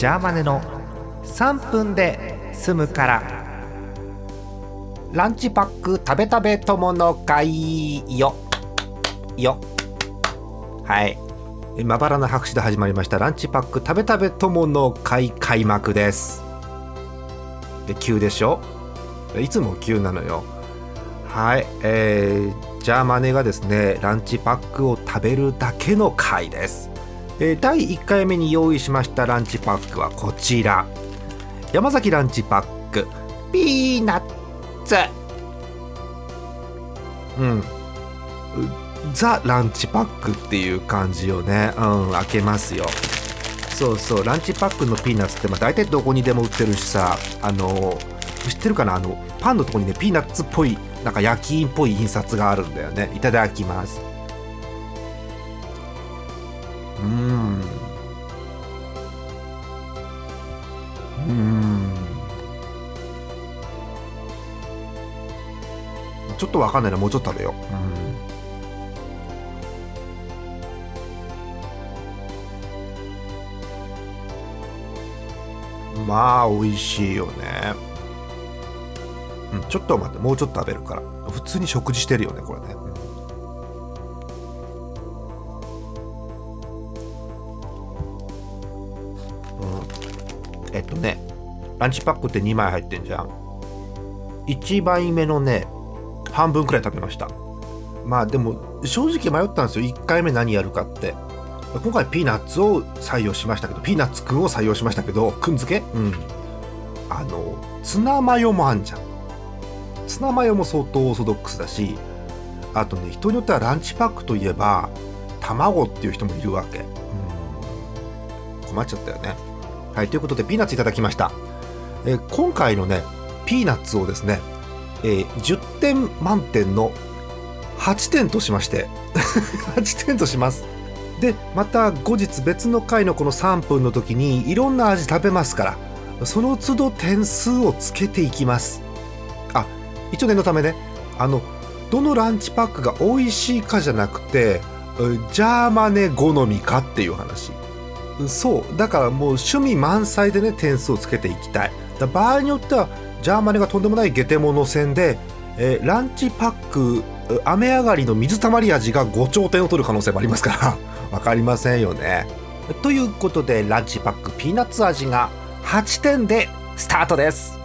[0.00, 0.62] ジャーマネの
[1.24, 3.22] 3分で済むから。
[5.12, 8.34] ランチパック食べ食べ友の会よ。
[9.36, 9.60] よ。
[10.86, 11.18] はい。
[11.84, 13.18] まばらな拍手で始まりました。
[13.18, 16.42] ランチパック食べ食べ友の会開幕です。
[17.86, 18.58] で急でしょ？
[19.38, 20.44] いつも急なのよ。
[21.28, 21.66] はい。
[21.82, 26.88] えー、ジャーマネがですねランチパックを食べるだけの回です、
[27.42, 30.86] えー第1回目に用意しましたランチパックはこちら。
[31.72, 33.08] 山崎ランチパック。
[33.50, 34.94] ピーナッツ。
[37.38, 37.64] うん。
[39.14, 41.72] ザ・ランチパックっていう感じをね。
[41.78, 42.84] うん開けますよ。
[43.70, 44.24] そうそう。
[44.24, 47.16] ランチパックのピーナッツってまあ大体どこにでも売ってるしさ。
[47.40, 47.96] あの
[48.48, 48.96] 知ってるかな？
[48.96, 53.10] あのパンのとこにねピーナッツっぽいなんか焼き印っぽい印刷があるんだよね。
[53.14, 54.02] いただきます。
[57.02, 57.60] うーん。
[61.28, 61.90] うーん。
[66.38, 67.54] ちょっとわかんないなもうちょっと食べよ
[75.94, 77.74] う、うん、まあ美味しいよね。
[79.52, 81.02] うん、ちょっと待ってもうちょっと食べるから。
[81.30, 82.74] 普通に食事してるよねこれね、
[90.72, 91.18] えっとね
[91.78, 93.28] ランチパックって2枚入ってんじゃん。
[94.46, 95.66] 1枚目のね
[96.32, 97.28] 半分くらい食べました。
[98.04, 99.86] まあでも正直迷ったんですよ。
[99.86, 101.14] 1回目何やるかって。
[101.84, 105.82] 今回ピーナッツを採用しましたけどピーナッツくんを採用しましたけどくん漬け？
[105.94, 106.14] うん。
[107.08, 109.00] あのツナマヨもあんじゃん。
[110.08, 111.96] ツナマヨも相当オーソドックスだし
[112.74, 114.90] あとね人によってはランチパックといえば
[115.40, 116.78] 卵っていう人もいるわけ。
[116.78, 116.84] うん。
[118.68, 119.36] 困っちゃったよね。
[119.94, 121.32] はいということでピーナッツいただきました、
[122.06, 123.02] えー今回のね
[123.46, 124.40] ピーナッツをですね、
[125.02, 126.92] えー10点満点の
[127.78, 128.88] 8点としまして
[129.76, 130.64] 8点とします。
[131.20, 135.76] でまた後日別の回のこの3分の時にいろんな味食べますか
[136.18, 138.80] らその都度点数をつけていきます。
[139.52, 139.66] あ
[140.12, 140.74] 一応念のためね
[141.18, 141.42] あの
[141.90, 144.60] どのランチパックが美味しいかじゃなくて
[145.32, 147.52] ジャーマネ好みかっていう話。
[148.28, 148.76] そう。
[148.76, 151.72] だからもう趣味満載でね点数をつけていきたい。
[151.98, 152.88] だ場合によっては
[153.22, 155.18] ジャーマネがとんでもないゲテモノ戦で、
[155.58, 157.02] えーランチパック
[157.44, 160.76] 雨上がりの水たまり味が5兆点を取る可能性もありますから。
[161.18, 162.26] 分かりませんよね。
[162.82, 165.28] ということでランチパックピーナッツ味が
[165.64, 167.59] 8点でスタートです。